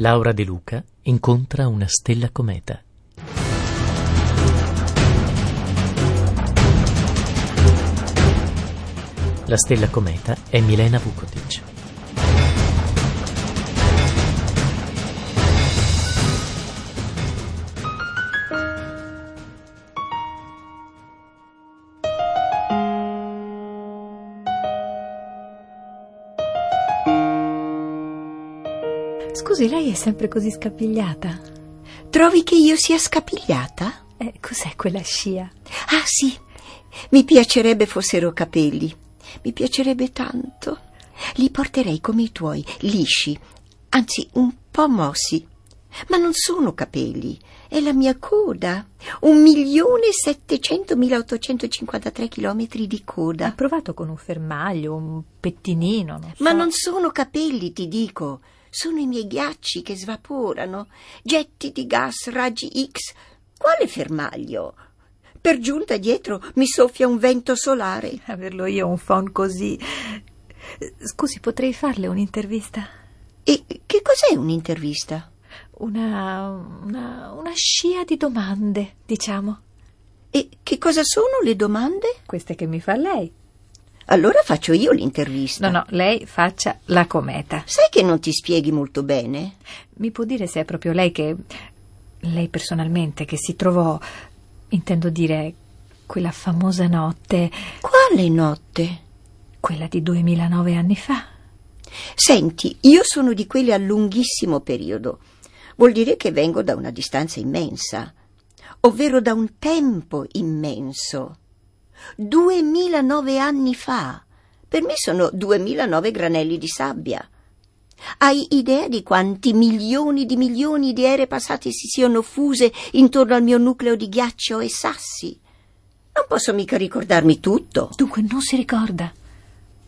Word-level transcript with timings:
Laura 0.00 0.32
De 0.32 0.44
Luca 0.44 0.84
incontra 1.02 1.66
una 1.66 1.88
stella 1.88 2.30
cometa. 2.30 2.80
La 9.46 9.56
stella 9.56 9.88
cometa 9.88 10.36
è 10.50 10.60
Milena 10.60 11.00
Vukotic. 11.00 11.67
Scusi, 29.58 29.70
lei 29.70 29.90
è 29.90 29.94
sempre 29.94 30.28
così 30.28 30.52
scapigliata. 30.52 31.36
Trovi 32.10 32.44
che 32.44 32.54
io 32.54 32.76
sia 32.76 32.96
scapigliata? 32.96 34.04
Eh, 34.16 34.34
cos'è 34.40 34.76
quella 34.76 35.02
scia? 35.02 35.50
Ah 35.88 36.02
sì, 36.04 36.32
mi 37.10 37.24
piacerebbe 37.24 37.84
fossero 37.86 38.32
capelli. 38.32 38.94
Mi 39.42 39.52
piacerebbe 39.52 40.12
tanto. 40.12 40.78
Li 41.34 41.50
porterei 41.50 42.00
come 42.00 42.22
i 42.22 42.30
tuoi, 42.30 42.64
lisci, 42.82 43.36
anzi 43.88 44.28
un 44.34 44.54
po' 44.70 44.88
mossi. 44.88 45.44
Ma 46.06 46.18
non 46.18 46.34
sono 46.34 46.72
capelli, 46.72 47.36
è 47.66 47.80
la 47.80 47.92
mia 47.92 48.16
coda. 48.16 48.86
Un 49.22 49.42
milione 49.42 50.12
settecentomila 50.12 51.16
ottocentocinquantatré 51.18 52.28
chilometri 52.28 52.86
di 52.86 53.02
Ha 53.04 53.12
coda. 53.12 53.50
provato 53.50 53.92
con 53.92 54.08
un 54.08 54.18
fermaglio, 54.18 54.94
un 54.94 55.20
pettinino, 55.40 56.16
non 56.16 56.32
so. 56.36 56.44
Ma 56.44 56.52
non 56.52 56.70
sono 56.70 57.10
capelli, 57.10 57.72
ti 57.72 57.88
dico. 57.88 58.38
Sono 58.80 59.00
i 59.00 59.08
miei 59.08 59.26
ghiacci 59.26 59.82
che 59.82 59.96
svaporano, 59.96 60.86
getti 61.24 61.72
di 61.72 61.84
gas, 61.84 62.28
raggi 62.28 62.68
X. 62.88 63.12
Quale 63.58 63.88
fermaglio? 63.88 64.76
Per 65.40 65.58
giunta 65.58 65.96
dietro 65.96 66.40
mi 66.54 66.66
soffia 66.68 67.08
un 67.08 67.18
vento 67.18 67.56
solare. 67.56 68.20
Averlo 68.26 68.66
io 68.66 68.86
un 68.86 68.96
phon 68.96 69.32
così. 69.32 69.76
Scusi, 71.00 71.40
potrei 71.40 71.74
farle 71.74 72.06
un'intervista? 72.06 72.88
E 73.42 73.64
che 73.84 74.00
cos'è 74.00 74.36
un'intervista? 74.36 75.28
Una, 75.78 76.48
una, 76.80 77.32
una 77.32 77.52
scia 77.54 78.04
di 78.04 78.16
domande, 78.16 78.98
diciamo. 79.04 79.60
E 80.30 80.50
che 80.62 80.78
cosa 80.78 81.02
sono 81.02 81.40
le 81.42 81.56
domande? 81.56 82.18
Queste 82.24 82.54
che 82.54 82.66
mi 82.66 82.80
fa 82.80 82.94
lei. 82.94 83.32
Allora 84.10 84.40
faccio 84.42 84.72
io 84.72 84.92
l'intervista. 84.92 85.68
No, 85.70 85.78
no, 85.78 85.84
lei 85.90 86.26
faccia 86.26 86.78
la 86.86 87.06
cometa. 87.06 87.62
Sai 87.66 87.88
che 87.90 88.02
non 88.02 88.20
ti 88.20 88.32
spieghi 88.32 88.72
molto 88.72 89.02
bene? 89.02 89.56
Mi 89.96 90.10
può 90.10 90.24
dire 90.24 90.46
se 90.46 90.60
è 90.60 90.64
proprio 90.64 90.92
lei 90.92 91.12
che. 91.12 91.36
Lei 92.20 92.48
personalmente 92.48 93.24
che 93.24 93.36
si 93.36 93.56
trovò. 93.56 93.98
Intendo 94.70 95.10
dire. 95.10 95.54
quella 96.06 96.30
famosa 96.30 96.86
notte. 96.86 97.50
Quale 97.80 98.28
notte? 98.28 99.06
quella 99.60 99.86
di 99.86 100.02
2009 100.02 100.76
anni 100.76 100.96
fa. 100.96 101.26
Senti, 102.14 102.76
io 102.82 103.00
sono 103.02 103.32
di 103.32 103.46
quelle 103.46 103.72
a 103.72 103.78
lunghissimo 103.78 104.60
periodo. 104.60 105.20
Vuol 105.76 105.92
dire 105.92 106.16
che 106.16 106.32
vengo 106.32 106.62
da 106.62 106.74
una 106.74 106.90
distanza 106.90 107.40
immensa, 107.40 108.12
ovvero 108.80 109.20
da 109.20 109.32
un 109.32 109.58
tempo 109.58 110.24
immenso. 110.32 111.38
2009 112.16 113.38
anni 113.38 113.74
fa. 113.74 114.22
Per 114.68 114.82
me 114.82 114.94
sono 114.96 115.30
2009 115.32 116.10
granelli 116.10 116.58
di 116.58 116.68
sabbia. 116.68 117.26
Hai 118.18 118.46
idea 118.50 118.88
di 118.88 119.02
quanti 119.02 119.52
milioni 119.52 120.24
di 120.24 120.36
milioni 120.36 120.92
di 120.92 121.04
ere 121.04 121.26
passate 121.26 121.70
si 121.70 121.88
siano 121.88 122.22
fuse 122.22 122.72
intorno 122.92 123.34
al 123.34 123.42
mio 123.42 123.58
nucleo 123.58 123.96
di 123.96 124.08
ghiaccio 124.08 124.60
e 124.60 124.68
sassi? 124.68 125.38
Non 126.14 126.26
posso 126.28 126.52
mica 126.52 126.76
ricordarmi 126.76 127.40
tutto. 127.40 127.90
Dunque 127.96 128.24
non 128.28 128.40
si 128.40 128.56
ricorda. 128.56 129.12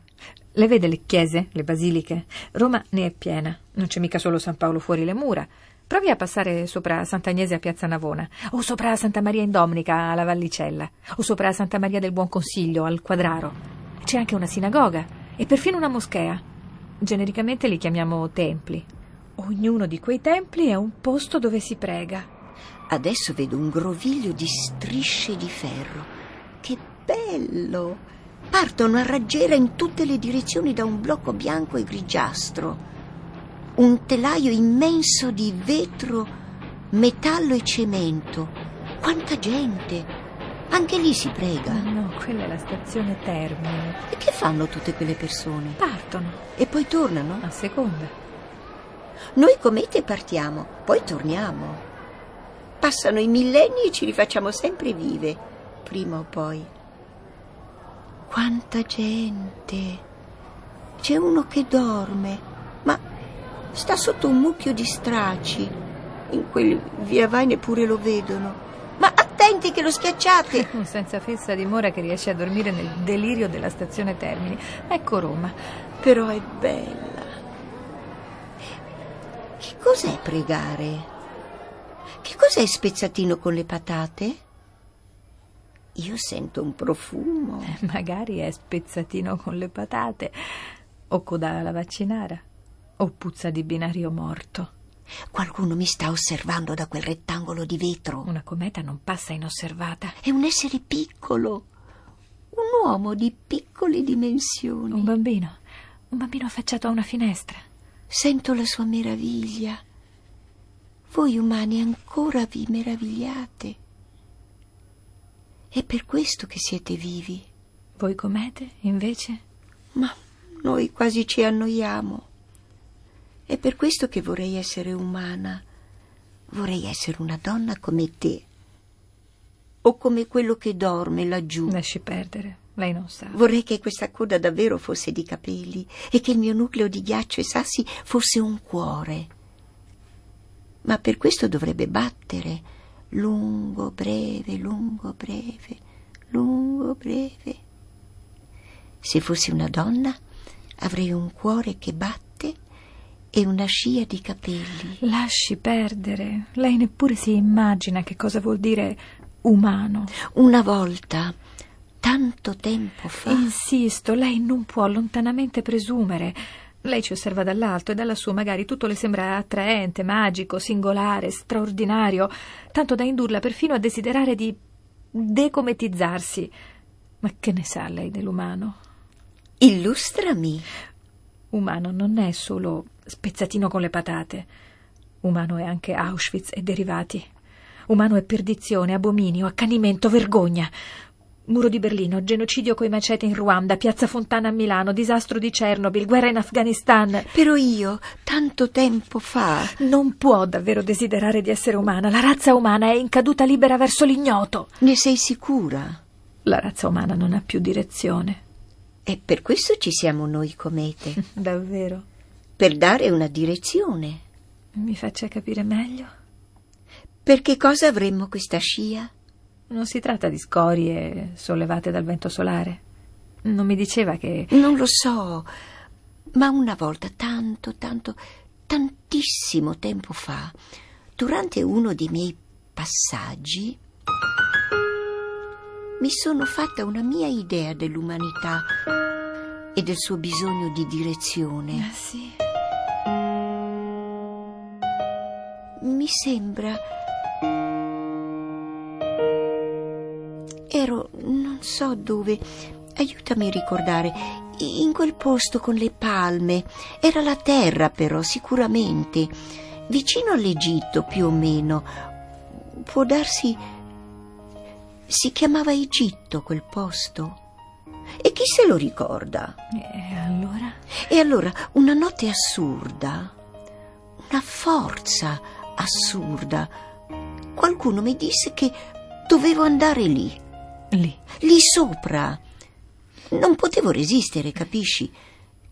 Le 0.53 0.67
vede 0.67 0.87
le 0.87 1.01
chiese, 1.05 1.49
le 1.51 1.63
basiliche? 1.63 2.25
Roma 2.53 2.83
ne 2.89 3.05
è 3.05 3.11
piena. 3.11 3.55
Non 3.73 3.85
c'è 3.85 3.99
mica 3.99 4.17
solo 4.17 4.39
San 4.39 4.57
Paolo 4.57 4.79
fuori 4.79 5.05
le 5.05 5.13
mura. 5.13 5.47
Provi 5.85 6.09
a 6.09 6.15
passare 6.15 6.65
sopra 6.65 7.05
Sant'Agnese 7.05 7.53
a 7.53 7.59
Piazza 7.59 7.87
Navona, 7.87 8.27
o 8.51 8.61
sopra 8.61 8.95
Santa 8.95 9.21
Maria 9.21 9.43
in 9.43 9.51
Dominica 9.51 9.95
alla 9.95 10.25
Vallicella, 10.25 10.89
o 11.15 11.21
sopra 11.21 11.53
Santa 11.53 11.79
Maria 11.79 11.99
del 11.99 12.11
Buon 12.11 12.27
Consiglio 12.27 12.83
al 12.83 13.01
Quadraro. 13.01 13.53
C'è 14.03 14.17
anche 14.17 14.35
una 14.35 14.47
sinagoga 14.47 15.25
e 15.37 15.45
perfino 15.45 15.77
una 15.77 15.87
moschea. 15.87 16.41
Genericamente 16.99 17.67
li 17.67 17.77
chiamiamo 17.77 18.29
templi. 18.31 18.83
Ognuno 19.35 19.85
di 19.85 19.99
quei 19.99 20.19
templi 20.19 20.67
è 20.67 20.75
un 20.75 20.99
posto 20.99 21.37
dove 21.37 21.59
si 21.59 21.75
prega. 21.75 22.25
Adesso 22.89 23.33
vedo 23.33 23.55
un 23.55 23.69
groviglio 23.69 24.31
di 24.31 24.47
strisce 24.47 25.37
di 25.37 25.47
ferro. 25.47 26.03
Che 26.59 26.77
bello! 27.05 27.97
Partono 28.49 28.97
a 28.97 29.03
raggiera 29.03 29.53
in 29.53 29.75
tutte 29.75 30.05
le 30.05 30.17
direzioni 30.17 30.73
da 30.73 30.85
un 30.85 30.99
blocco 30.99 31.33
bianco 31.33 31.77
e 31.77 31.83
grigiastro. 31.83 32.95
Un 33.75 34.05
telaio 34.05 34.51
immenso 34.51 35.29
di 35.29 35.53
vetro, 35.55 36.27
metallo 36.91 37.53
e 37.53 37.63
cemento. 37.63 38.47
Quanta 38.99 39.37
gente! 39.37 40.16
Anche 40.69 40.97
lì 40.97 41.13
si 41.13 41.29
prega. 41.29 41.71
No, 41.73 42.11
quella 42.23 42.43
è 42.43 42.47
la 42.47 42.57
stazione 42.57 43.17
Termini. 43.23 43.93
E 44.09 44.17
che 44.17 44.31
fanno 44.31 44.67
tutte 44.67 44.93
quelle 44.93 45.13
persone? 45.15 45.73
Partono, 45.77 46.29
E 46.55 46.65
poi 46.65 46.87
tornano? 46.87 47.39
a 47.41 47.49
seconda. 47.49 48.05
Noi 49.33 49.55
comete 49.59 50.03
partiamo, 50.03 50.65
poi 50.85 51.01
torniamo. 51.03 51.85
Passano 52.79 53.19
i 53.19 53.27
millenni 53.27 53.85
e 53.87 53.91
ci 53.91 54.05
rifacciamo 54.05 54.51
sempre 54.51 54.93
vive, 54.93 55.35
prima 55.83 56.19
o 56.19 56.25
poi. 56.29 56.63
Quanta 58.29 58.81
gente! 58.83 60.05
C'è 61.01 61.15
uno 61.15 61.45
che 61.47 61.65
dorme, 61.67 62.39
ma 62.83 62.99
sta 63.71 63.95
sotto 63.95 64.27
un 64.27 64.39
mucchio 64.39 64.73
di 64.73 64.85
stracci. 64.85 65.69
In 66.31 66.49
quel 66.51 66.79
via 66.99 67.27
vai 67.27 67.45
neppure 67.45 67.85
lo 67.85 67.97
vedono. 67.97 68.53
Ma 68.97 69.11
attenti 69.47 69.71
che 69.71 69.81
lo 69.81 69.91
schiacciate! 69.91 70.67
Un 70.73 70.83
senza 70.85 71.21
fissa 71.21 71.55
dimora 71.55 71.91
che 71.91 72.01
riesce 72.01 72.31
a 72.31 72.35
dormire 72.35 72.71
nel 72.71 72.89
delirio 73.03 73.47
della 73.47 73.69
stazione 73.69 74.17
Termini. 74.17 74.59
Ecco 74.89 75.19
Roma. 75.19 75.53
Però 76.01 76.27
è 76.27 76.39
bella. 76.39 77.25
Che 79.57 79.77
cos'è 79.81 80.19
pregare? 80.19 81.15
Che 82.21 82.35
cos'è 82.35 82.65
spezzatino 82.65 83.37
con 83.37 83.53
le 83.53 83.63
patate? 83.63 84.37
Io 85.93 86.17
sento 86.17 86.61
un 86.61 86.75
profumo. 86.75 87.63
Magari 87.91 88.39
è 88.39 88.51
spezzatino 88.51 89.37
con 89.37 89.57
le 89.57 89.69
patate, 89.69 90.31
o 91.07 91.23
coda 91.23 91.51
alla 91.51 91.71
vaccinara, 91.71 92.39
o 92.97 93.13
puzza 93.17 93.49
di 93.49 93.63
binario 93.63 94.11
morto. 94.11 94.76
Qualcuno 95.31 95.75
mi 95.75 95.85
sta 95.85 96.09
osservando 96.09 96.73
da 96.73 96.87
quel 96.87 97.03
rettangolo 97.03 97.65
di 97.65 97.77
vetro. 97.77 98.23
Una 98.25 98.43
cometa 98.43 98.81
non 98.81 98.99
passa 99.03 99.33
inosservata. 99.33 100.13
È 100.21 100.29
un 100.29 100.43
essere 100.43 100.79
piccolo, 100.79 101.65
un 102.49 102.85
uomo 102.85 103.13
di 103.13 103.35
piccole 103.45 104.03
dimensioni. 104.03 104.93
Un 104.93 105.03
bambino, 105.03 105.57
un 106.09 106.17
bambino 106.17 106.45
affacciato 106.45 106.87
a 106.87 106.91
una 106.91 107.03
finestra. 107.03 107.57
Sento 108.05 108.53
la 108.53 108.65
sua 108.65 108.85
meraviglia. 108.85 109.79
Voi 111.11 111.37
umani 111.37 111.81
ancora 111.81 112.45
vi 112.45 112.65
meravigliate. 112.69 113.75
È 115.69 115.83
per 115.83 116.05
questo 116.05 116.47
che 116.47 116.59
siete 116.59 116.95
vivi. 116.95 117.43
Voi 117.97 118.15
comete, 118.15 118.71
invece? 118.81 119.39
Ma 119.93 120.13
noi 120.61 120.91
quasi 120.91 121.27
ci 121.27 121.43
annoiamo. 121.43 122.26
È 123.47 123.57
per 123.57 123.77
questo 123.77 124.09
che 124.09 124.21
vorrei 124.21 124.55
essere 124.55 124.91
umana. 124.91 125.63
Vorrei 126.49 126.85
essere 126.85 127.21
una 127.21 127.39
donna 127.41 127.79
come 127.79 128.11
te. 128.17 128.43
O 129.83 129.95
come 129.95 130.27
quello 130.27 130.55
che 130.55 130.75
dorme 130.75 131.23
laggiù. 131.23 131.69
Lasci 131.69 131.99
perdere, 131.99 132.57
lei 132.73 132.91
non 132.91 133.07
sa. 133.07 133.29
Vorrei 133.31 133.63
che 133.63 133.79
questa 133.79 134.11
coda 134.11 134.37
davvero 134.37 134.77
fosse 134.77 135.13
di 135.13 135.23
capelli 135.23 135.87
e 136.11 136.19
che 136.19 136.31
il 136.31 136.39
mio 136.39 136.53
nucleo 136.53 136.89
di 136.89 137.01
ghiaccio 137.01 137.39
e 137.39 137.45
sassi 137.45 137.85
fosse 138.03 138.41
un 138.41 138.61
cuore. 138.61 139.27
Ma 140.81 140.97
per 140.97 141.15
questo 141.15 141.47
dovrebbe 141.47 141.87
battere 141.87 142.61
lungo, 143.11 143.91
breve, 143.91 144.57
lungo, 144.57 145.13
breve, 145.13 145.77
lungo, 146.31 146.95
breve. 146.95 147.55
Se 148.99 149.21
fossi 149.21 149.51
una 149.51 149.69
donna 149.69 150.13
avrei 150.79 151.13
un 151.13 151.31
cuore 151.31 151.77
che 151.77 151.93
batte 151.93 152.26
e 153.37 153.45
una 153.45 153.65
scia 153.65 154.03
di 154.03 154.19
capelli. 154.19 154.97
Lasci 155.01 155.57
perdere. 155.57 156.45
Lei 156.53 156.75
neppure 156.75 157.13
si 157.13 157.35
immagina 157.35 158.01
che 158.01 158.15
cosa 158.15 158.39
vuol 158.39 158.57
dire 158.57 158.97
umano. 159.41 160.05
Una 160.33 160.63
volta, 160.63 161.31
tanto 161.99 162.55
tempo 162.55 163.07
fa, 163.07 163.29
Insisto, 163.29 164.15
lei 164.15 164.39
non 164.39 164.63
può 164.63 164.87
lontanamente 164.87 165.61
presumere. 165.61 166.33
Lei 166.81 167.03
ci 167.03 167.13
osserva 167.13 167.43
dall'alto 167.43 167.91
e 167.91 167.95
dalla 167.95 168.15
sua 168.15 168.33
magari 168.33 168.65
tutto 168.65 168.87
le 168.87 168.95
sembra 168.95 169.37
attraente, 169.37 170.01
magico, 170.01 170.57
singolare, 170.57 171.29
straordinario, 171.29 172.27
tanto 172.71 172.95
da 172.95 173.03
indurla 173.03 173.37
perfino 173.37 173.75
a 173.75 173.77
desiderare 173.77 174.33
di 174.33 174.55
decometizzarsi. 175.11 176.51
Ma 177.19 177.31
che 177.39 177.51
ne 177.51 177.63
sa 177.63 177.87
lei 177.87 178.09
dell'umano? 178.09 178.77
illustrami. 179.59 180.59
Umano 181.49 181.91
non 181.91 182.17
è 182.17 182.31
solo 182.31 182.85
spezzatino 183.07 183.67
con 183.67 183.81
le 183.81 183.89
patate. 183.89 184.45
Umano 185.21 185.57
è 185.57 185.63
anche 185.63 185.93
Auschwitz 185.93 186.49
e 186.53 186.61
derivati. 186.61 187.23
Umano 187.87 188.15
è 188.15 188.23
perdizione, 188.23 188.93
abominio, 188.93 189.45
accanimento, 189.47 190.09
vergogna. 190.09 190.69
Muro 191.45 191.69
di 191.69 191.79
Berlino, 191.79 192.25
genocidio 192.25 192.75
coi 192.75 192.89
macete 192.89 193.25
in 193.25 193.33
Ruanda, 193.33 193.77
piazza 193.77 194.05
Fontana 194.05 194.49
a 194.49 194.51
Milano, 194.51 194.91
disastro 194.91 195.39
di 195.39 195.49
Chernobyl, 195.49 196.05
guerra 196.05 196.27
in 196.27 196.35
Afghanistan. 196.35 197.23
Però 197.31 197.55
io, 197.55 197.99
tanto 198.25 198.69
tempo 198.69 199.19
fa, 199.19 199.61
Non 199.77 200.17
può 200.17 200.45
davvero 200.45 200.83
desiderare 200.83 201.41
di 201.41 201.49
essere 201.49 201.77
umana. 201.77 202.09
La 202.09 202.19
razza 202.19 202.53
umana 202.53 202.87
è 202.87 202.95
in 202.95 203.07
caduta 203.07 203.45
libera 203.45 203.77
verso 203.77 204.03
l'ignoto. 204.03 204.67
ne 204.79 204.97
sei 204.97 205.15
sicura? 205.15 206.03
La 206.43 206.59
razza 206.59 206.89
umana 206.89 207.15
non 207.15 207.31
ha 207.31 207.41
più 207.45 207.59
direzione. 207.59 208.41
E 209.03 209.17
per 209.23 209.41
questo 209.41 209.77
ci 209.77 209.91
siamo 209.91 210.25
noi 210.25 210.53
comete, 210.53 211.13
Davvero? 211.31 212.03
Per 212.57 212.75
dare 212.75 213.11
una 213.11 213.27
direzione. 213.27 214.19
Mi 214.73 214.95
faccia 214.95 215.27
capire 215.27 215.61
meglio? 215.61 216.07
Per 217.21 217.41
che 217.41 217.55
cosa 217.55 217.87
avremmo 217.87 218.27
questa 218.27 218.57
scia? 218.57 219.09
Non 219.67 219.85
si 219.85 219.99
tratta 219.99 220.27
di 220.27 220.39
scorie 220.39 221.33
sollevate 221.35 221.91
dal 221.91 222.03
vento 222.03 222.29
solare. 222.29 222.81
Non 223.43 223.65
mi 223.65 223.75
diceva 223.75 224.17
che. 224.17 224.47
Non 224.49 224.75
lo 224.75 224.85
so, 224.87 225.45
ma 226.33 226.49
una 226.49 226.73
volta, 226.73 227.09
tanto, 227.15 227.75
tanto, 227.75 228.15
tantissimo 228.65 229.77
tempo 229.77 230.13
fa, 230.13 230.51
durante 231.15 231.61
uno 231.61 231.93
dei 231.93 232.09
miei 232.09 232.35
passaggi, 232.73 233.77
mi 236.01 236.09
sono 236.09 236.45
fatta 236.45 236.85
una 236.85 237.03
mia 237.03 237.27
idea 237.27 237.73
dell'umanità 237.73 238.63
e 239.75 239.83
del 239.83 239.97
suo 239.97 240.17
bisogno 240.17 240.71
di 240.71 240.87
direzione. 240.87 241.87
Ah, 241.87 241.93
sì. 241.93 242.45
Mi 245.81 246.07
sembra. 246.07 246.75
Ero 250.69 251.09
non 251.21 251.59
so 251.61 251.95
dove. 251.95 252.39
Aiutami 252.95 253.47
a 253.47 253.51
ricordare. 253.51 254.13
In 254.59 254.91
quel 254.93 255.13
posto 255.13 255.59
con 255.59 255.75
le 255.75 255.91
palme. 255.91 256.63
Era 256.99 257.21
la 257.21 257.35
terra, 257.35 257.89
però, 257.89 258.21
sicuramente. 258.21 259.27
Vicino 259.87 260.31
all'Egitto, 260.31 261.03
più 261.03 261.27
o 261.27 261.29
meno. 261.29 261.83
Può 262.83 263.03
darsi. 263.05 263.55
Si 265.05 265.31
chiamava 265.31 265.71
Egitto 265.71 266.41
quel 266.41 266.63
posto. 266.63 267.45
E 268.21 268.31
chi 268.31 268.43
se 268.45 268.65
lo 268.65 268.75
ricorda? 268.75 269.55
E 269.71 270.15
allora? 270.15 270.26
E 271.07 271.19
allora 271.19 271.51
una 271.73 271.93
notte 271.93 272.29
assurda, 272.29 273.33
una 274.29 274.41
forza 274.41 275.41
assurda. 275.75 276.69
Qualcuno 277.53 278.01
mi 278.01 278.15
disse 278.15 278.53
che 278.53 278.71
dovevo 279.27 279.63
andare 279.63 280.03
lì, 280.03 280.39
Lì. 280.91 281.15
lì 281.39 281.59
sopra. 281.59 282.39
Non 283.29 283.55
potevo 283.55 283.91
resistere, 283.91 284.51
capisci? 284.51 285.11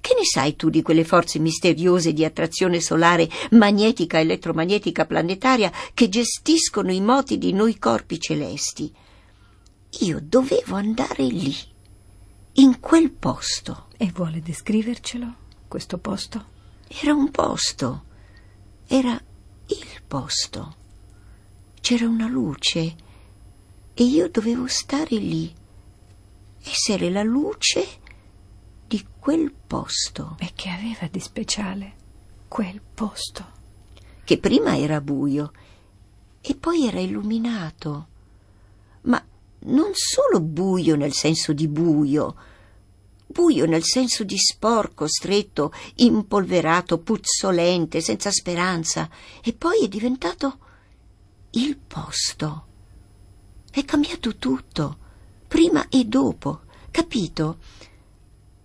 Che 0.01 0.13
ne 0.13 0.23
sai 0.23 0.55
tu 0.55 0.69
di 0.69 0.81
quelle 0.83 1.03
forze 1.03 1.39
misteriose 1.39 2.13
di 2.13 2.23
attrazione 2.23 2.79
solare, 2.79 3.27
magnetica, 3.51 4.19
elettromagnetica, 4.19 5.05
planetaria 5.05 5.71
che 5.93 6.09
gestiscono 6.09 6.91
i 6.91 7.01
moti 7.01 7.39
di 7.39 7.53
noi 7.53 7.79
corpi 7.79 8.19
celesti? 8.19 8.93
Io 10.01 10.19
dovevo 10.21 10.75
andare 10.75 11.23
lì, 11.23 11.55
in 12.55 12.79
quel 12.79 13.09
posto. 13.11 13.84
E 13.97 14.11
vuole 14.11 14.41
descrivercelo, 14.41 15.35
questo 15.69 15.97
posto? 15.97 16.53
Era 16.87 17.13
un 17.13 17.31
posto, 17.31 18.03
era 18.87 19.13
il 19.67 20.01
posto. 20.05 20.75
C'era 21.79 22.07
una 22.07 22.27
luce 22.27 22.95
e 23.93 24.03
io 24.03 24.29
dovevo 24.29 24.67
stare 24.67 25.15
lì, 25.15 25.53
essere 26.61 27.09
la 27.09 27.23
luce 27.23 27.87
di 28.85 29.05
quel 29.17 29.53
posto. 29.53 30.35
E 30.39 30.51
che 30.53 30.69
aveva 30.69 31.07
di 31.07 31.19
speciale 31.21 31.95
quel 32.49 32.81
posto? 32.81 33.53
Che 34.25 34.37
prima 34.39 34.77
era 34.77 34.99
buio 34.99 35.51
e 36.41 36.55
poi 36.55 36.85
era 36.85 36.99
illuminato. 36.99 38.07
Ma 39.03 39.23
non 39.59 39.91
solo 39.93 40.41
buio 40.41 40.95
nel 40.95 41.13
senso 41.13 41.53
di 41.53 41.67
buio, 41.67 42.35
buio 43.35 43.65
nel 43.65 43.83
senso 43.83 44.23
di 44.23 44.37
sporco, 44.37 45.07
stretto, 45.07 45.73
impolverato, 45.95 46.99
puzzolente, 46.99 47.99
senza 47.99 48.31
speranza, 48.31 49.09
e 49.43 49.51
poi 49.51 49.83
è 49.83 49.87
diventato 49.89 50.57
il 51.51 51.75
posto. 51.75 52.65
È 53.69 53.83
cambiato 53.83 54.37
tutto, 54.37 54.97
prima 55.49 55.89
e 55.89 56.05
dopo, 56.05 56.61
capito? 56.91 57.57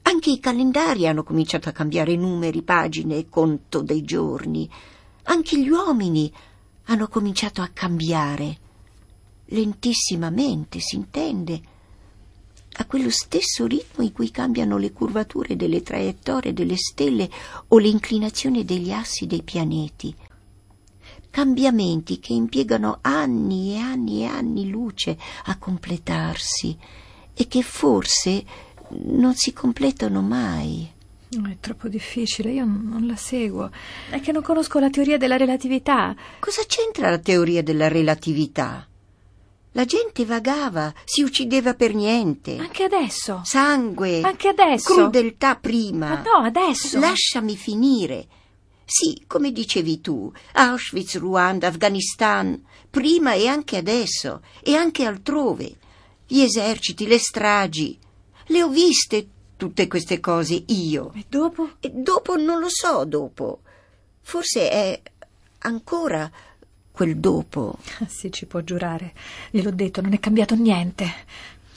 Anche 0.02 0.30
i 0.30 0.38
calendari 0.38 1.08
hanno 1.08 1.24
cominciato 1.24 1.68
a 1.68 1.72
cambiare 1.72 2.14
numeri, 2.14 2.62
pagine 2.62 3.16
e 3.16 3.28
conto 3.28 3.82
dei 3.82 4.02
giorni. 4.02 4.70
Anche 5.24 5.60
gli 5.60 5.68
uomini 5.68 6.32
hanno 6.84 7.08
cominciato 7.08 7.60
a 7.60 7.70
cambiare. 7.72 8.58
Lentissimamente, 9.46 10.78
si 10.78 10.94
intende. 10.94 11.60
A 12.74 12.86
quello 12.86 13.10
stesso 13.10 13.66
ritmo 13.66 14.04
in 14.04 14.12
cui 14.12 14.30
cambiano 14.30 14.78
le 14.78 14.92
curvature 14.92 15.56
delle 15.56 15.82
traiettorie 15.82 16.52
delle 16.52 16.76
stelle 16.76 17.28
o 17.68 17.78
l'inclinazione 17.78 18.64
degli 18.64 18.92
assi 18.92 19.26
dei 19.26 19.42
pianeti. 19.42 20.14
Cambiamenti 21.30 22.18
che 22.18 22.32
impiegano 22.32 22.98
anni 23.02 23.74
e 23.74 23.78
anni 23.78 24.22
e 24.22 24.26
anni 24.26 24.68
luce 24.68 25.18
a 25.44 25.58
completarsi 25.58 26.76
e 27.34 27.46
che 27.46 27.62
forse 27.62 28.44
non 29.04 29.34
si 29.34 29.52
completano 29.52 30.22
mai. 30.22 30.90
È 31.28 31.56
troppo 31.60 31.86
difficile, 31.86 32.50
io 32.50 32.64
non 32.64 33.06
la 33.06 33.14
seguo. 33.14 33.70
È 34.10 34.20
che 34.20 34.32
non 34.32 34.42
conosco 34.42 34.80
la 34.80 34.90
teoria 34.90 35.16
della 35.16 35.36
relatività. 35.36 36.16
Cosa 36.40 36.62
c'entra 36.66 37.08
la 37.08 37.18
teoria 37.18 37.62
della 37.62 37.86
relatività? 37.86 38.89
La 39.72 39.84
gente 39.84 40.24
vagava, 40.24 40.92
si 41.04 41.22
uccideva 41.22 41.74
per 41.74 41.94
niente. 41.94 42.56
Anche 42.56 42.84
adesso. 42.84 43.42
Sangue. 43.44 44.20
Anche 44.22 44.48
adesso. 44.48 44.92
Crudeltà 44.92 45.54
prima. 45.54 46.08
Ma 46.08 46.22
no, 46.22 46.44
adesso. 46.44 46.98
Lasciami 46.98 47.56
finire. 47.56 48.26
Sì, 48.84 49.22
come 49.28 49.52
dicevi 49.52 50.00
tu, 50.00 50.32
Auschwitz, 50.54 51.16
Ruanda, 51.18 51.68
Afghanistan, 51.68 52.60
prima 52.90 53.34
e 53.34 53.46
anche 53.46 53.76
adesso, 53.76 54.42
e 54.60 54.74
anche 54.74 55.04
altrove. 55.04 55.76
Gli 56.26 56.40
eserciti, 56.40 57.06
le 57.06 57.18
stragi. 57.18 57.96
Le 58.46 58.62
ho 58.64 58.68
viste 58.68 59.28
tutte 59.56 59.86
queste 59.86 60.18
cose 60.18 60.64
io. 60.66 61.12
E 61.14 61.24
dopo? 61.28 61.70
E 61.78 61.90
dopo 61.90 62.36
non 62.36 62.58
lo 62.58 62.68
so, 62.68 63.04
dopo. 63.04 63.60
Forse 64.20 64.68
è 64.68 65.02
ancora 65.58 66.28
quel 67.00 67.16
dopo. 67.16 67.78
Ah, 68.00 68.06
sì, 68.08 68.30
ci 68.30 68.44
può 68.44 68.60
giurare. 68.60 69.14
Gliel'ho 69.50 69.70
detto, 69.70 70.02
non 70.02 70.12
è 70.12 70.20
cambiato 70.20 70.54
niente. 70.54 71.10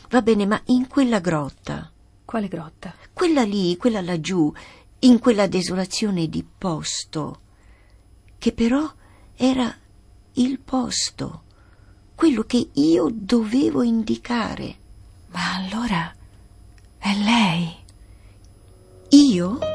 Va 0.09 0.21
bene, 0.21 0.45
ma 0.45 0.61
in 0.65 0.87
quella 0.87 1.19
grotta. 1.19 1.89
Quale 2.25 2.49
grotta? 2.49 2.93
Quella 3.13 3.43
lì, 3.43 3.77
quella 3.77 4.01
laggiù, 4.01 4.53
in 4.99 5.19
quella 5.19 5.47
desolazione 5.47 6.27
di 6.27 6.45
posto, 6.57 7.39
che 8.37 8.51
però 8.51 8.91
era 9.37 9.73
il 10.33 10.59
posto, 10.59 11.43
quello 12.15 12.43
che 12.43 12.71
io 12.73 13.07
dovevo 13.09 13.81
indicare. 13.81 14.75
Ma 15.27 15.55
allora 15.55 16.13
è 16.97 17.15
lei? 17.15 17.73
Io? 19.11 19.72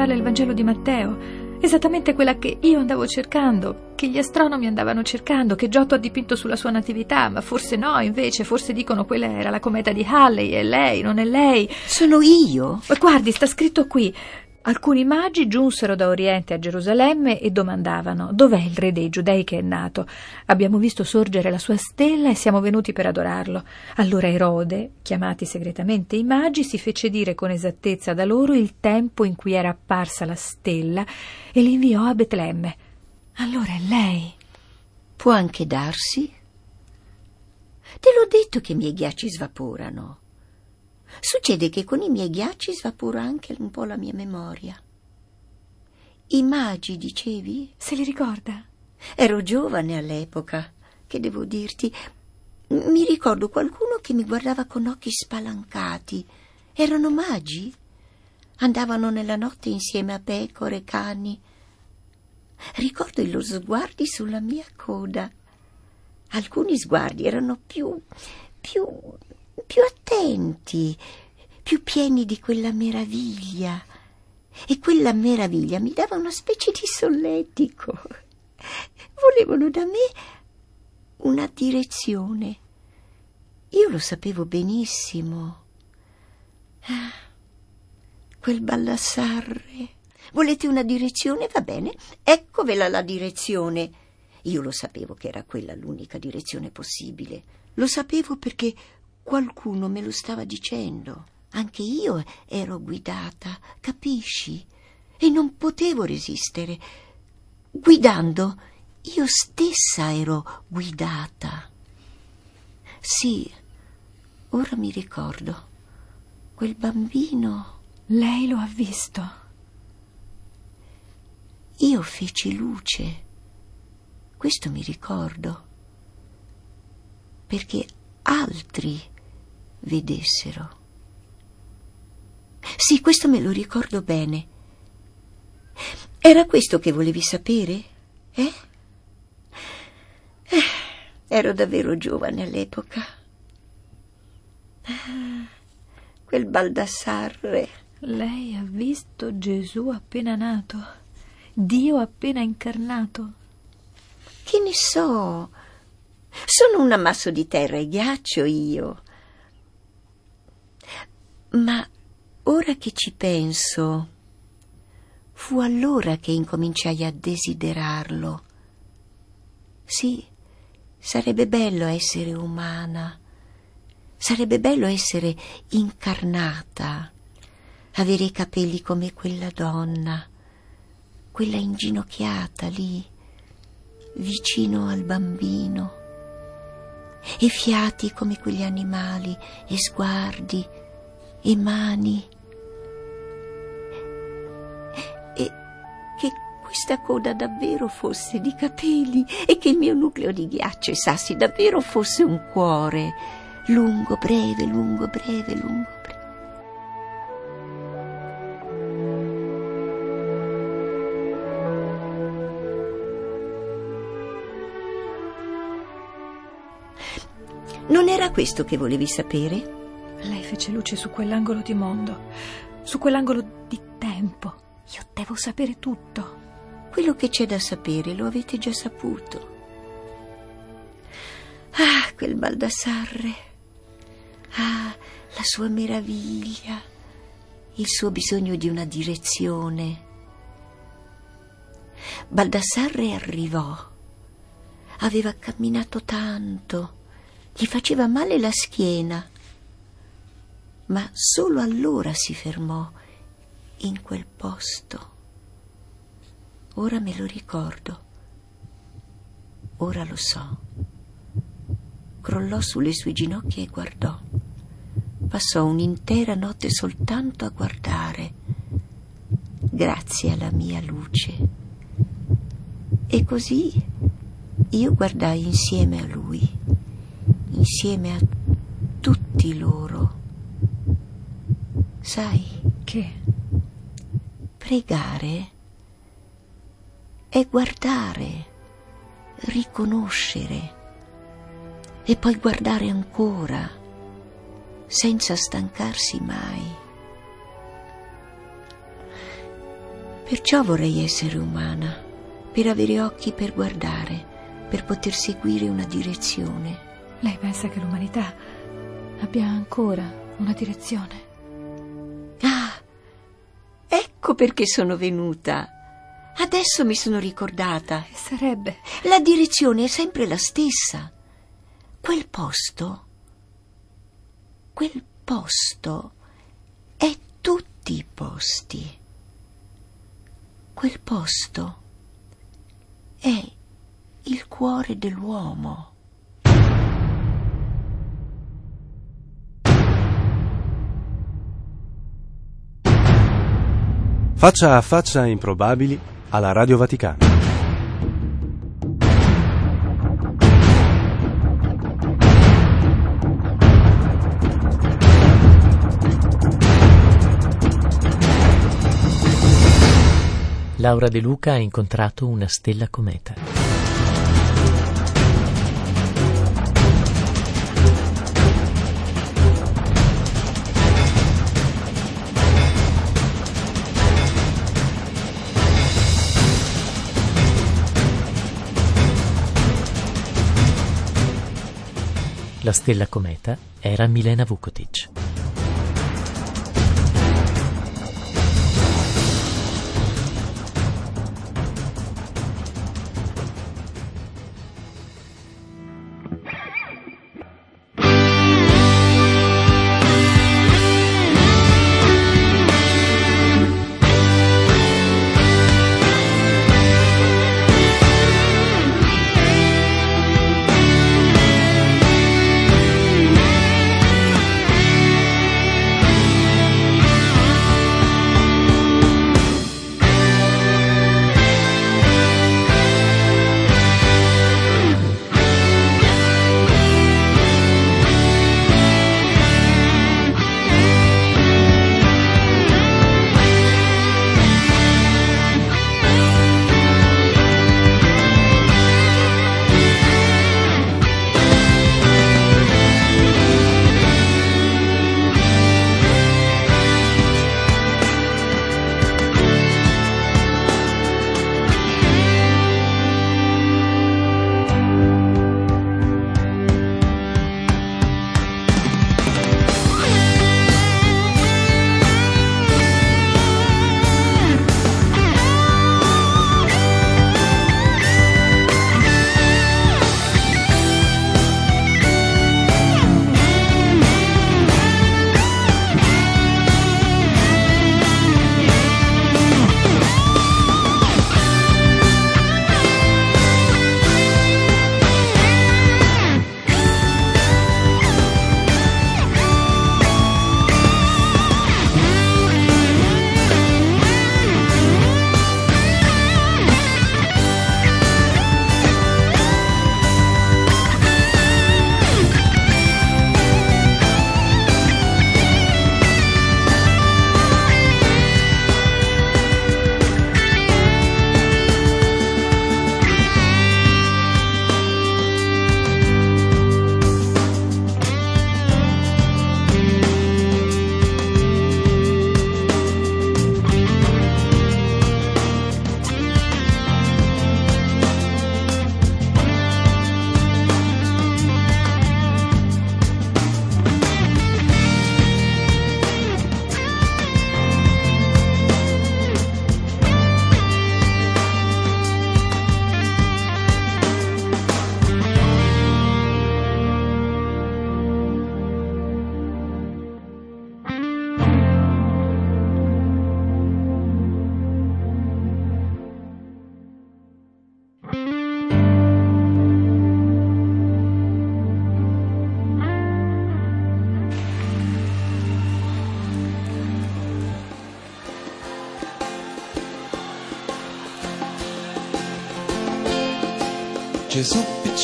Parla 0.00 0.14
il 0.14 0.22
Vangelo 0.22 0.54
di 0.54 0.64
Matteo. 0.64 1.58
Esattamente 1.60 2.14
quella 2.14 2.38
che 2.38 2.56
io 2.58 2.78
andavo 2.78 3.06
cercando, 3.06 3.92
che 3.96 4.08
gli 4.08 4.16
astronomi 4.16 4.66
andavano 4.66 5.02
cercando, 5.02 5.56
che 5.56 5.68
Giotto 5.68 5.94
ha 5.94 5.98
dipinto 5.98 6.36
sulla 6.36 6.56
sua 6.56 6.70
natività, 6.70 7.28
ma 7.28 7.42
forse 7.42 7.76
no, 7.76 8.00
invece, 8.00 8.44
forse 8.44 8.72
dicono 8.72 9.04
quella 9.04 9.26
era 9.26 9.50
la 9.50 9.60
cometa 9.60 9.92
di 9.92 10.02
Halley, 10.08 10.52
è 10.52 10.62
lei, 10.62 11.02
non 11.02 11.18
è 11.18 11.24
lei. 11.26 11.68
Sono 11.84 12.22
io? 12.22 12.80
Ma 12.88 12.94
guardi, 12.98 13.30
sta 13.30 13.44
scritto 13.44 13.86
qui. 13.86 14.10
Alcuni 14.62 15.06
magi 15.06 15.48
giunsero 15.48 15.96
da 15.96 16.08
Oriente 16.08 16.52
a 16.52 16.58
Gerusalemme 16.58 17.40
e 17.40 17.50
domandavano 17.50 18.28
dov'è 18.30 18.58
il 18.58 18.76
re 18.76 18.92
dei 18.92 19.08
giudei 19.08 19.42
che 19.42 19.56
è 19.56 19.62
nato. 19.62 20.06
Abbiamo 20.46 20.76
visto 20.76 21.02
sorgere 21.02 21.50
la 21.50 21.58
sua 21.58 21.78
stella 21.78 22.28
e 22.28 22.34
siamo 22.34 22.60
venuti 22.60 22.92
per 22.92 23.06
adorarlo. 23.06 23.64
Allora 23.96 24.28
Erode, 24.28 24.90
chiamati 25.00 25.46
segretamente 25.46 26.16
i 26.16 26.24
magi, 26.24 26.62
si 26.62 26.78
fece 26.78 27.08
dire 27.08 27.34
con 27.34 27.50
esattezza 27.50 28.12
da 28.12 28.26
loro 28.26 28.52
il 28.52 28.74
tempo 28.80 29.24
in 29.24 29.34
cui 29.34 29.54
era 29.54 29.70
apparsa 29.70 30.26
la 30.26 30.34
stella 30.34 31.06
e 31.52 31.62
li 31.62 31.72
inviò 31.72 32.04
a 32.04 32.14
Betlemme. 32.14 32.76
Allora 33.36 33.72
è 33.72 33.80
lei. 33.88 34.30
Può 35.16 35.32
anche 35.32 35.66
darsi. 35.66 36.30
Te 37.98 38.10
l'ho 38.14 38.28
detto 38.28 38.60
che 38.60 38.72
i 38.72 38.76
miei 38.76 38.92
ghiacci 38.92 39.30
svaporano. 39.30 40.19
Succede 41.20 41.68
che 41.68 41.84
con 41.84 42.00
i 42.00 42.08
miei 42.08 42.30
ghiacci 42.30 42.72
svapora 42.72 43.20
anche 43.20 43.54
un 43.58 43.70
po' 43.70 43.84
la 43.84 43.96
mia 43.96 44.14
memoria. 44.14 44.80
I 46.28 46.42
magi, 46.42 46.96
dicevi? 46.96 47.74
Se 47.76 47.94
li 47.94 48.04
ricorda? 48.04 48.64
Ero 49.14 49.42
giovane 49.42 49.98
all'epoca. 49.98 50.72
Che 51.06 51.20
devo 51.20 51.44
dirti? 51.44 51.92
Mi 52.68 53.04
ricordo 53.04 53.48
qualcuno 53.48 53.98
che 54.00 54.14
mi 54.14 54.24
guardava 54.24 54.64
con 54.64 54.86
occhi 54.86 55.10
spalancati. 55.10 56.24
Erano 56.72 57.10
magi? 57.10 57.74
Andavano 58.58 59.10
nella 59.10 59.36
notte 59.36 59.68
insieme 59.68 60.14
a 60.14 60.20
pecore 60.20 60.76
e 60.76 60.84
cani. 60.84 61.40
Ricordo 62.76 63.20
i 63.20 63.30
loro 63.30 63.44
sguardi 63.44 64.06
sulla 64.06 64.40
mia 64.40 64.66
coda. 64.76 65.30
Alcuni 66.30 66.78
sguardi 66.78 67.24
erano 67.24 67.58
più. 67.66 68.00
più 68.60 68.86
più 69.66 69.82
attenti, 69.82 70.96
più 71.62 71.82
pieni 71.82 72.24
di 72.24 72.38
quella 72.38 72.72
meraviglia. 72.72 73.84
E 74.66 74.78
quella 74.78 75.12
meraviglia 75.12 75.78
mi 75.78 75.92
dava 75.92 76.16
una 76.16 76.30
specie 76.30 76.72
di 76.72 76.84
solletico. 76.84 77.92
Volevano 79.14 79.70
da 79.70 79.84
me 79.84 80.10
una 81.18 81.50
direzione. 81.52 82.58
Io 83.70 83.88
lo 83.88 83.98
sapevo 83.98 84.44
benissimo. 84.44 85.64
Ah, 86.82 87.12
quel 88.38 88.60
ballassarre, 88.60 89.98
Volete 90.32 90.68
una 90.68 90.84
direzione? 90.84 91.48
Va 91.52 91.60
bene, 91.60 91.92
eccovela 92.22 92.88
la 92.88 93.02
direzione. 93.02 93.90
Io 94.42 94.62
lo 94.62 94.70
sapevo 94.70 95.14
che 95.14 95.28
era 95.28 95.42
quella 95.42 95.74
l'unica 95.74 96.18
direzione 96.18 96.70
possibile. 96.70 97.42
Lo 97.74 97.86
sapevo 97.86 98.36
perché 98.36 98.72
qualcuno 99.30 99.86
me 99.86 100.00
lo 100.00 100.10
stava 100.10 100.42
dicendo. 100.42 101.24
Anche 101.50 101.82
io 101.82 102.24
ero 102.46 102.80
guidata, 102.80 103.60
capisci? 103.78 104.66
E 105.16 105.28
non 105.28 105.56
potevo 105.56 106.02
resistere. 106.02 106.76
Guidando, 107.70 108.60
io 109.02 109.24
stessa 109.28 110.12
ero 110.12 110.64
guidata. 110.66 111.70
Sì, 112.98 113.48
ora 114.48 114.74
mi 114.74 114.90
ricordo. 114.90 115.68
Quel 116.52 116.74
bambino. 116.74 117.78
Lei 118.06 118.48
lo 118.48 118.56
ha 118.56 118.66
visto. 118.66 119.22
Io 121.76 122.02
feci 122.02 122.56
luce. 122.56 123.24
Questo 124.36 124.70
mi 124.72 124.82
ricordo. 124.82 125.66
Perché 127.46 127.86
altri 128.22 129.18
vedessero. 129.80 130.78
Sì, 132.76 133.00
questo 133.00 133.28
me 133.28 133.40
lo 133.40 133.50
ricordo 133.50 134.02
bene. 134.02 134.46
Era 136.18 136.44
questo 136.44 136.78
che 136.78 136.92
volevi 136.92 137.22
sapere? 137.22 137.82
Eh? 138.32 138.52
eh 140.44 140.62
ero 141.28 141.52
davvero 141.52 141.96
giovane 141.96 142.42
all'epoca. 142.42 143.06
Ah, 144.82 145.46
quel 146.24 146.46
Baldassarre. 146.46 147.68
Lei 148.00 148.56
ha 148.56 148.64
visto 148.64 149.38
Gesù 149.38 149.88
appena 149.88 150.34
nato, 150.34 150.78
Dio 151.52 151.98
appena 151.98 152.40
incarnato. 152.40 153.32
Che 154.42 154.58
ne 154.58 154.72
so? 154.72 155.50
Sono 156.44 156.82
un 156.82 156.92
ammasso 156.92 157.30
di 157.30 157.46
terra 157.46 157.76
e 157.76 157.88
ghiaccio 157.88 158.44
io. 158.44 159.02
Ma 161.52 161.84
ora 162.44 162.76
che 162.76 162.92
ci 162.92 163.12
penso, 163.12 164.08
fu 165.32 165.58
allora 165.58 166.16
che 166.16 166.30
incominciai 166.30 167.04
a 167.04 167.10
desiderarlo. 167.10 168.42
Sì, 169.84 170.24
sarebbe 170.96 171.48
bello 171.48 171.86
essere 171.86 172.34
umana, 172.34 173.18
sarebbe 174.16 174.60
bello 174.60 174.86
essere 174.86 175.34
incarnata, 175.70 177.10
avere 177.94 178.24
i 178.24 178.30
capelli 178.30 178.80
come 178.80 179.12
quella 179.12 179.50
donna, 179.52 180.24
quella 181.32 181.56
inginocchiata 181.56 182.68
lì, 182.68 183.04
vicino 184.14 184.88
al 184.88 185.02
bambino, 185.02 185.94
e 187.40 187.48
fiati 187.48 188.12
come 188.12 188.38
quegli 188.38 188.62
animali, 188.62 189.36
e 189.66 189.76
sguardi, 189.76 190.64
e 191.42 191.56
mani. 191.56 192.26
E 195.34 195.50
che 196.18 196.30
questa 196.62 197.00
coda 197.00 197.32
davvero 197.34 197.88
fosse 197.88 198.40
di 198.40 198.54
capelli 198.54 199.24
e 199.46 199.58
che 199.58 199.70
il 199.70 199.78
mio 199.78 199.94
nucleo 199.94 200.32
di 200.32 200.46
ghiaccio 200.46 200.90
e 200.90 200.96
sassi 200.96 201.36
davvero 201.36 201.80
fosse 201.80 202.22
un 202.22 202.40
cuore, 202.52 203.14
lungo, 203.66 204.16
breve, 204.16 204.64
lungo, 204.64 205.08
breve, 205.08 205.54
lungo. 205.54 205.98
Non 217.88 218.08
era 218.08 218.30
questo 218.30 218.64
che 218.64 218.76
volevi 218.76 219.08
sapere? 219.08 219.79
Fece 220.50 220.72
luce 220.72 220.96
su 220.96 221.10
quell'angolo 221.10 221.60
di 221.60 221.74
mondo, 221.74 222.22
su 222.82 222.98
quell'angolo 222.98 223.66
di 223.68 223.80
tempo. 223.98 224.80
Io 224.96 225.06
devo 225.14 225.36
sapere 225.36 225.78
tutto. 225.78 226.38
Quello 226.90 227.14
che 227.14 227.28
c'è 227.28 227.46
da 227.46 227.60
sapere 227.60 228.14
lo 228.14 228.26
avete 228.26 228.58
già 228.58 228.72
saputo. 228.72 229.58
Ah, 231.70 232.12
quel 232.16 232.34
Baldassarre. 232.34 233.34
Ah, 234.56 234.92
la 235.36 235.42
sua 235.44 235.68
meraviglia. 235.68 236.82
Il 237.74 237.86
suo 237.86 238.10
bisogno 238.10 238.56
di 238.56 238.68
una 238.68 238.84
direzione. 238.84 240.04
Baldassarre 242.26 243.12
arrivò. 243.12 243.88
Aveva 244.98 245.32
camminato 245.32 246.02
tanto. 246.02 246.94
Gli 247.54 247.66
faceva 247.66 248.08
male 248.08 248.36
la 248.36 248.50
schiena 248.50 249.30
ma 250.90 251.08
solo 251.12 251.60
allora 251.60 252.12
si 252.14 252.34
fermò 252.34 252.88
in 253.78 254.02
quel 254.02 254.26
posto. 254.26 255.18
Ora 256.74 256.98
me 256.98 257.16
lo 257.16 257.26
ricordo, 257.26 258.00
ora 259.78 260.04
lo 260.04 260.16
so. 260.16 260.58
Crollò 262.20 262.60
sulle 262.60 262.92
sue 262.92 263.12
ginocchia 263.12 263.62
e 263.62 263.66
guardò. 263.66 264.18
Passò 265.28 265.64
un'intera 265.64 266.34
notte 266.34 266.70
soltanto 266.70 267.44
a 267.44 267.50
guardare, 267.50 268.34
grazie 269.60 270.32
alla 270.32 270.50
mia 270.50 270.80
luce. 270.82 271.48
E 273.06 273.24
così 273.24 273.72
io 274.70 274.94
guardai 274.94 275.44
insieme 275.44 276.00
a 276.00 276.06
lui, 276.06 276.48
insieme 277.50 278.14
a 278.14 278.20
tutti 278.98 279.56
loro 279.56 280.19
Sai 282.10 282.44
che? 282.82 283.08
Pregare 284.58 285.48
è 287.28 287.46
guardare, 287.48 288.46
riconoscere 289.36 290.74
e 292.02 292.16
poi 292.16 292.34
guardare 292.34 292.88
ancora, 292.88 293.70
senza 294.86 295.36
stancarsi 295.36 296.20
mai. 296.20 296.66
Perciò 300.24 300.64
vorrei 300.64 301.04
essere 301.04 301.38
umana, 301.38 301.96
per 302.50 302.66
avere 302.66 303.00
occhi 303.00 303.30
per 303.30 303.54
guardare, 303.54 304.26
per 304.68 304.84
poter 304.84 305.14
seguire 305.14 305.68
una 305.68 305.84
direzione. 305.84 306.76
Lei 307.20 307.38
pensa 307.38 307.68
che 307.68 307.78
l'umanità 307.78 308.34
abbia 309.20 309.46
ancora 309.46 310.02
una 310.38 310.52
direzione? 310.52 311.29
Ecco 314.30 314.44
perché 314.44 314.64
sono 314.64 314.96
venuta. 314.96 316.32
Adesso 316.36 316.84
mi 316.84 316.94
sono 316.94 317.18
ricordata. 317.18 318.06
Sarebbe. 318.12 318.76
La 319.02 319.18
direzione 319.18 319.84
è 319.84 319.86
sempre 319.88 320.24
la 320.28 320.36
stessa. 320.36 321.10
Quel 322.00 322.28
posto. 322.28 323.06
Quel 324.72 325.04
posto 325.24 326.12
è 326.96 327.12
tutti 327.40 327.94
i 327.94 328.04
posti. 328.04 328.98
Quel 330.74 331.00
posto 331.00 331.82
è 333.18 333.52
il 334.22 334.46
cuore 334.46 334.96
dell'uomo. 334.96 335.94
Faccia 344.40 344.74
a 344.74 344.80
faccia 344.80 345.26
improbabili 345.26 346.00
alla 346.30 346.52
Radio 346.52 346.78
Vaticana. 346.78 347.18
Laura 360.76 361.08
De 361.08 361.20
Luca 361.20 361.52
ha 361.52 361.56
incontrato 361.56 362.26
una 362.26 362.48
stella 362.48 362.88
cometa. 362.88 363.79
La 382.70 382.76
stella 382.76 383.08
cometa 383.08 383.58
era 383.80 384.06
Milena 384.06 384.44
Vukotic. 384.44 385.19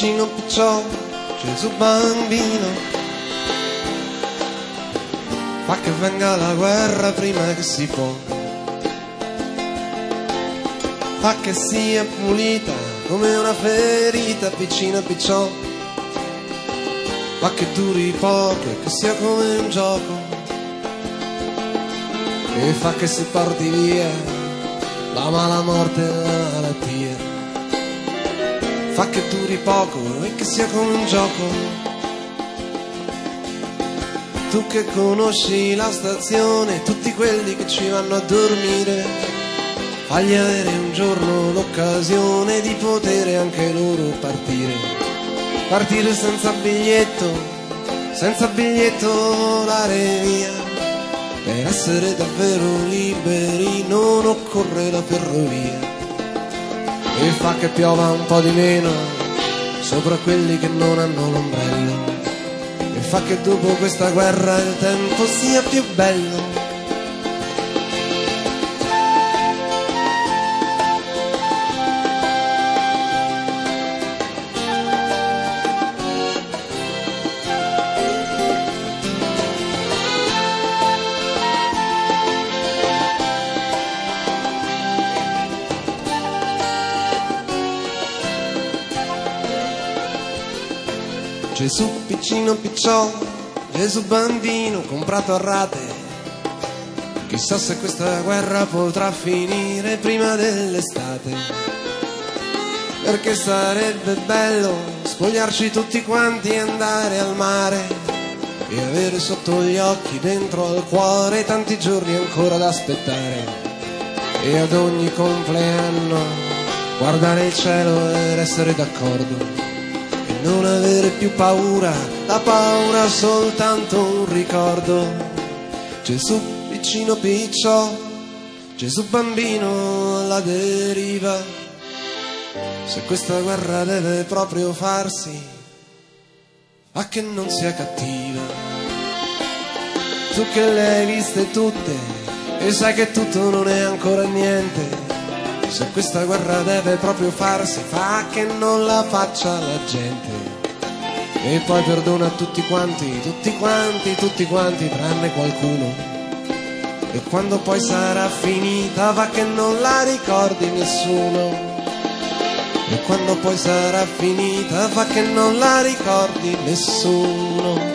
Gesù 0.07 0.15
piccino 0.15 0.27
picciò, 0.29 0.83
Gesù 1.43 1.71
bambino, 1.77 2.67
fa 5.65 5.81
che 5.81 5.91
venga 5.99 6.37
la 6.37 6.55
guerra 6.55 7.11
prima 7.11 7.43
che 7.55 7.63
si 7.65 7.87
può, 7.87 8.15
fa 11.19 11.35
che 11.41 11.53
sia 11.53 12.05
pulita 12.05 12.73
come 13.09 13.35
una 13.35 13.53
ferita 13.53 14.51
piccina 14.51 15.01
picciò, 15.01 15.49
fa 17.41 17.51
che 17.55 17.67
duri 17.75 18.15
poco 18.17 18.63
e 18.63 18.83
che 18.85 18.91
sia 18.91 19.15
come 19.17 19.57
un 19.57 19.71
gioco, 19.71 20.15
e 22.61 22.73
fa 22.73 22.93
che 22.95 23.09
si 23.09 23.25
porti 23.25 23.69
via 23.69 24.09
la 25.15 25.31
mala 25.31 25.63
morte 25.63 26.01
e 26.01 26.07
la 26.07 26.39
malattia 26.53 27.06
fa 28.97 29.11
che 29.11 29.29
duri 29.29 29.59
poco 29.59 29.99
e 30.23 30.35
che 30.37 30.45
sia 30.45 30.67
come 30.69 30.95
un 30.95 31.05
gioco. 31.05 31.45
Tu 34.49 34.67
che 34.69 34.87
conosci 34.87 35.75
la 35.75 35.93
stazione, 35.93 36.83
tutti 36.83 37.13
quelli 37.13 37.55
che 37.57 37.67
ci 37.67 37.91
vanno 37.91 38.15
a 38.15 38.21
dormire, 38.21 39.05
fagli 40.07 40.33
avere 40.33 40.71
un 40.71 40.95
giorno 40.95 41.53
l'occasione 41.53 42.63
di 42.63 42.73
poter 42.73 43.39
anche 43.39 43.71
loro 43.75 44.05
partire. 44.19 44.73
Partire 45.69 46.15
senza 46.15 46.53
biglietto, 46.53 47.31
senza 48.15 48.47
biglietto 48.47 49.13
volare 49.13 50.21
via. 50.23 50.53
Per 51.45 51.67
essere 51.67 52.15
davvero 52.15 52.87
liberi 52.89 53.85
non 53.89 54.25
occorre 54.25 54.91
la 54.91 55.03
ferrovia 55.03 55.96
e 57.19 57.31
fa 57.31 57.55
che 57.55 57.69
piova 57.69 58.11
un 58.11 58.25
po' 58.27 58.41
di 58.41 58.51
meno 58.51 58.91
sopra 59.81 60.17
quelli 60.17 60.59
che 60.59 60.69
non 60.69 60.99
hanno 60.99 61.31
l'ombrello 61.31 62.05
e 62.97 63.01
fa 63.01 63.23
che 63.23 63.41
dopo 63.41 63.69
questa 63.75 64.11
guerra 64.11 64.59
il 64.59 64.77
tempo 64.79 65.27
sia 65.27 65.63
più 65.63 65.85
bello. 65.95 66.56
Gesù 91.67 91.91
piccino 92.07 92.55
picciò, 92.55 93.11
Gesù 93.73 94.05
bambino 94.05 94.83
comprato 94.83 95.35
a 95.35 95.39
rate. 95.39 95.79
Chissà 97.27 97.59
se 97.59 97.77
questa 97.79 98.21
guerra 98.21 98.67
potrà 98.67 99.11
finire 99.11 99.97
prima 99.97 100.37
dell'estate. 100.37 101.35
Perché 103.03 103.35
sarebbe 103.35 104.15
bello 104.27 104.77
spogliarci 105.03 105.73
tutti 105.73 106.05
quanti 106.05 106.51
e 106.51 106.59
andare 106.59 107.19
al 107.19 107.35
mare 107.35 107.85
e 108.69 108.81
avere 108.81 109.19
sotto 109.19 109.61
gli 109.61 109.79
occhi, 109.79 110.21
dentro 110.21 110.69
al 110.69 110.85
cuore, 110.89 111.45
tanti 111.45 111.81
giorni 111.81 112.15
ancora 112.15 112.59
da 112.59 112.69
aspettare. 112.69 113.45
E 114.45 114.57
ad 114.57 114.73
ogni 114.73 115.13
compleanno 115.13 116.21
guardare 116.99 117.47
il 117.47 117.55
cielo 117.55 118.09
ed 118.11 118.39
essere 118.39 118.73
d'accordo 118.73 119.66
non 120.47 120.65
avere 120.65 121.09
più 121.11 121.35
paura, 121.35 121.93
la 122.27 122.39
paura 122.39 123.05
è 123.05 123.09
soltanto 123.09 123.99
un 123.99 124.27
ricordo. 124.33 125.05
Gesù 126.05 126.41
piccino 126.71 127.17
piccio, 127.17 127.99
Gesù 128.77 129.09
bambino 129.09 130.19
alla 130.21 130.41
deriva. 130.41 131.37
Se 132.87 133.03
questa 133.03 133.41
guerra 133.41 133.85
deve 133.85 134.23
proprio 134.23 134.73
farsi, 134.73 135.37
a 136.93 137.09
che 137.09 137.21
non 137.23 137.51
sia 137.51 137.75
cattiva. 137.75 138.41
Tu 140.33 140.45
che 140.53 140.73
le 140.73 140.87
hai 140.87 141.07
viste 141.07 141.51
tutte 141.51 141.93
e 142.61 142.71
sai 142.71 142.95
che 142.95 143.11
tutto 143.11 143.51
non 143.51 143.69
è 143.69 143.81
ancora 143.81 144.23
niente. 144.23 145.06
Se 145.77 145.91
questa 145.91 146.25
guerra 146.25 146.63
deve 146.63 146.97
proprio 146.97 147.31
farsi, 147.31 147.81
fa 147.87 148.25
che 148.31 148.45
non 148.45 148.87
la 148.87 149.05
faccia 149.07 149.59
la 149.59 149.85
gente. 149.85 150.33
E 151.45 151.61
poi 151.67 151.83
perdona 151.83 152.31
tutti 152.31 152.63
quanti, 152.63 153.21
tutti 153.21 153.55
quanti, 153.59 154.15
tutti 154.15 154.47
quanti, 154.47 154.89
tranne 154.89 155.31
qualcuno. 155.35 155.95
E 157.13 157.21
quando 157.29 157.59
poi 157.59 157.79
sarà 157.79 158.27
finita, 158.31 159.11
va 159.11 159.29
che 159.29 159.43
non 159.43 159.79
la 159.83 160.03
ricordi 160.05 160.67
nessuno. 160.71 161.85
E 162.89 163.03
quando 163.03 163.37
poi 163.37 163.59
sarà 163.59 164.07
finita, 164.07 164.89
va 164.95 165.05
che 165.05 165.21
non 165.21 165.59
la 165.59 165.83
ricordi 165.83 166.57
nessuno. 166.65 167.86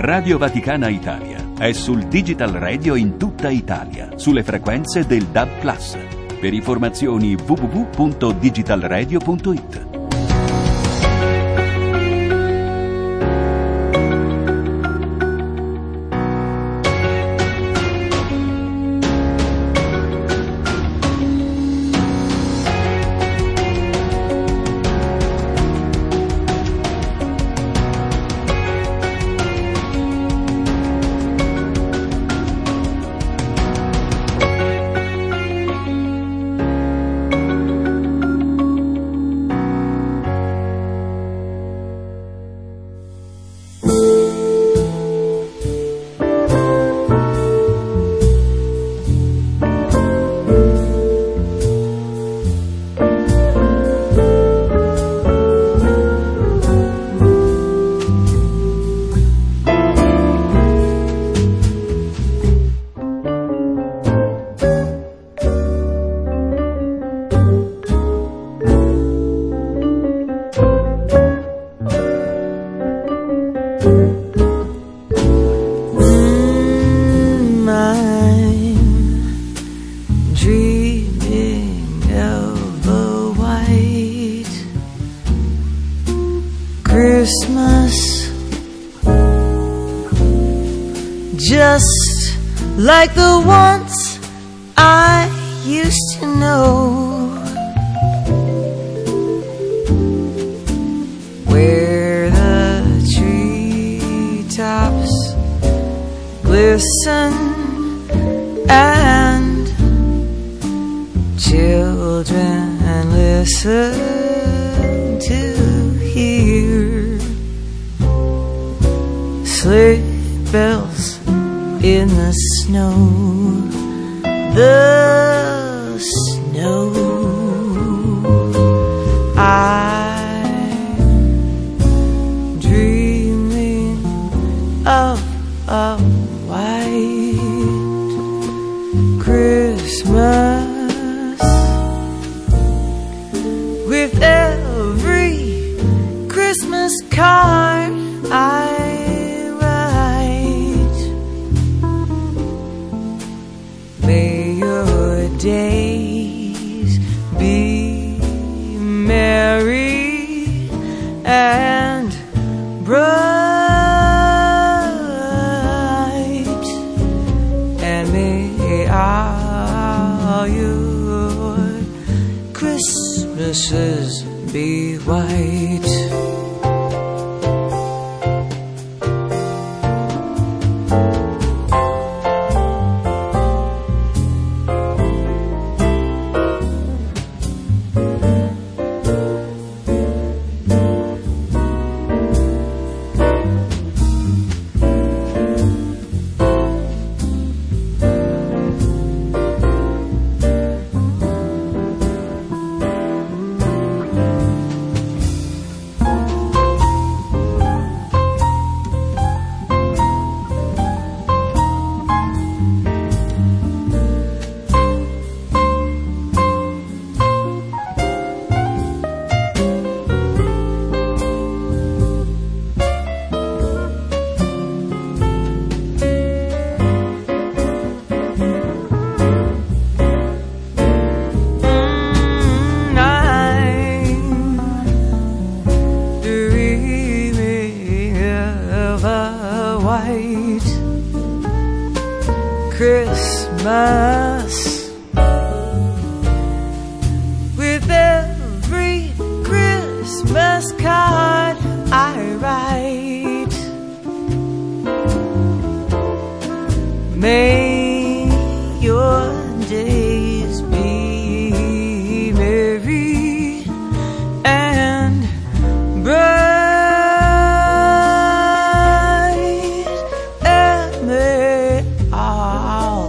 Radio 0.00 0.38
Vaticana 0.38 0.86
Italia 0.86 1.54
è 1.58 1.72
sul 1.72 2.06
Digital 2.06 2.52
Radio 2.52 2.94
in 2.94 3.18
tutta 3.18 3.48
Italia, 3.48 4.10
sulle 4.14 4.44
frequenze 4.44 5.04
del 5.04 5.24
DAB+. 5.24 5.48
Per 6.38 6.54
informazioni 6.54 7.34
www.digitalradio.it 7.34 9.87
Christmas 86.98 87.94
just 91.36 92.36
like 92.76 93.14
the 93.14 93.40
ones 93.46 94.18
I 94.76 95.30
used 95.64 96.18
to 96.18 96.26
know. 96.26 97.38
Where 101.46 102.30
the 102.30 102.82
treetops 103.14 105.14
glisten 106.42 107.32
and 108.68 109.68
children 111.38 112.80
listen 113.12 114.27
Mrs. 173.38 174.24
be 174.52 174.96
White. 174.96 176.37
May 257.38 258.26
your 258.80 259.22
days 259.68 260.60
be 260.62 262.32
merry 262.32 263.62
and 264.44 265.22
bright, 266.02 266.18
and 270.42 271.06
may 271.06 271.84
all 272.12 273.06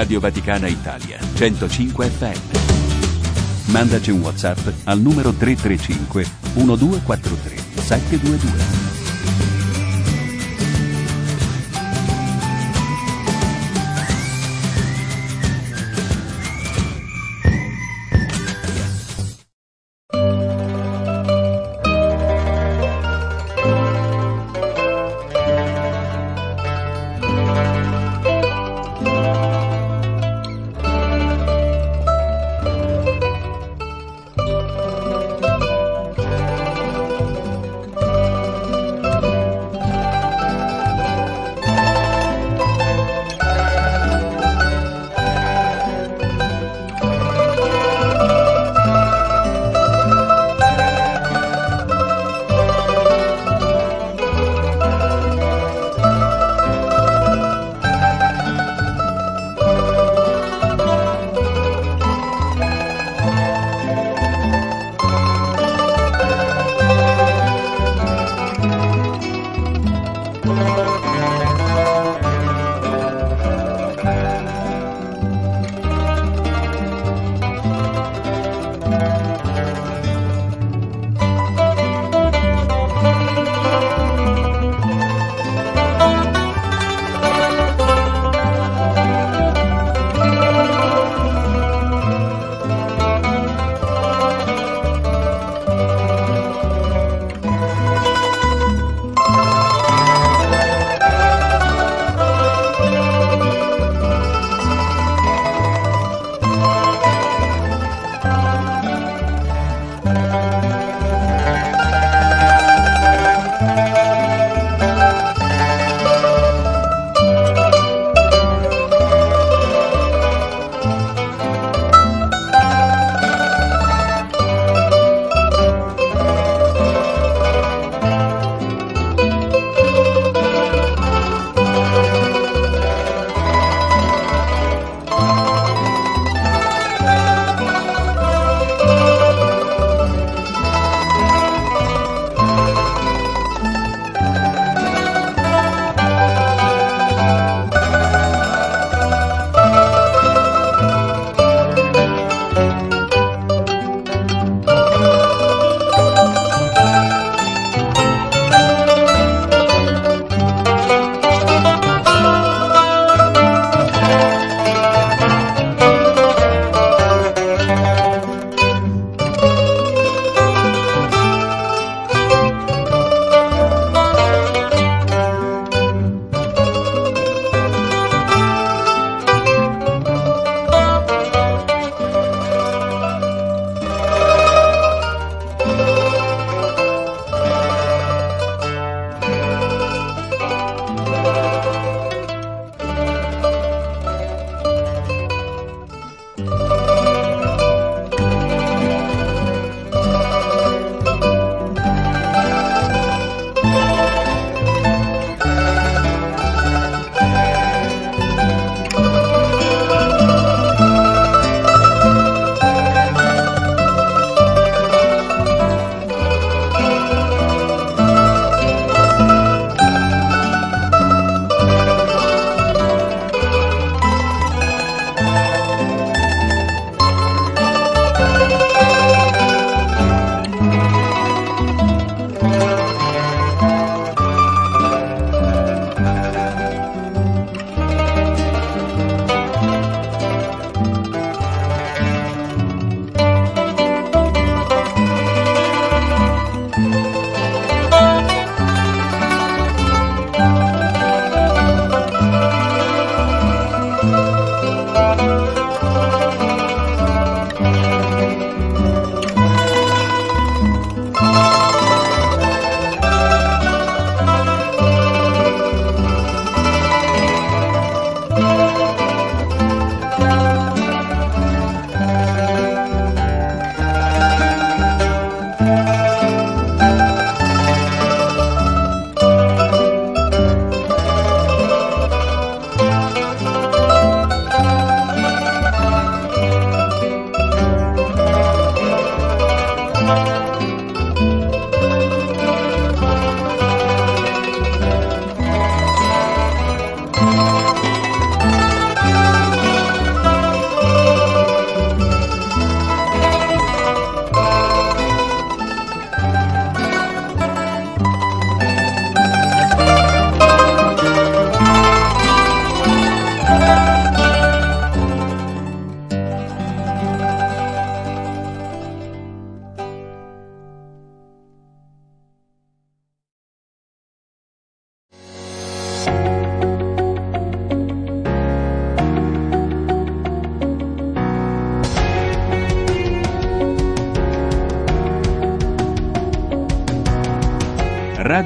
Radio 0.07 0.20
Vaticana 0.20 0.68
Italia, 0.68 1.18
105 1.34 2.04
FM. 2.04 2.38
Mandaci 3.72 4.12
un 4.12 4.20
WhatsApp 4.20 4.61
al 4.84 5.00
numero 5.00 5.32
335 5.32 6.24
1243 6.54 7.57
722. 7.82 8.86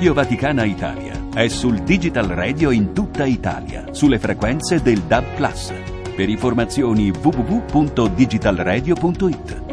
Radio 0.00 0.14
Vaticana 0.14 0.64
Italia 0.64 1.12
è 1.34 1.46
sul 1.48 1.82
Digital 1.82 2.28
Radio 2.28 2.70
in 2.70 2.94
tutta 2.94 3.26
Italia, 3.26 3.92
sulle 3.92 4.18
frequenze 4.18 4.80
del 4.80 5.00
DAB+. 5.00 5.26
Per 6.16 6.26
informazioni 6.26 7.10
www.digitalradio.it. 7.10 9.69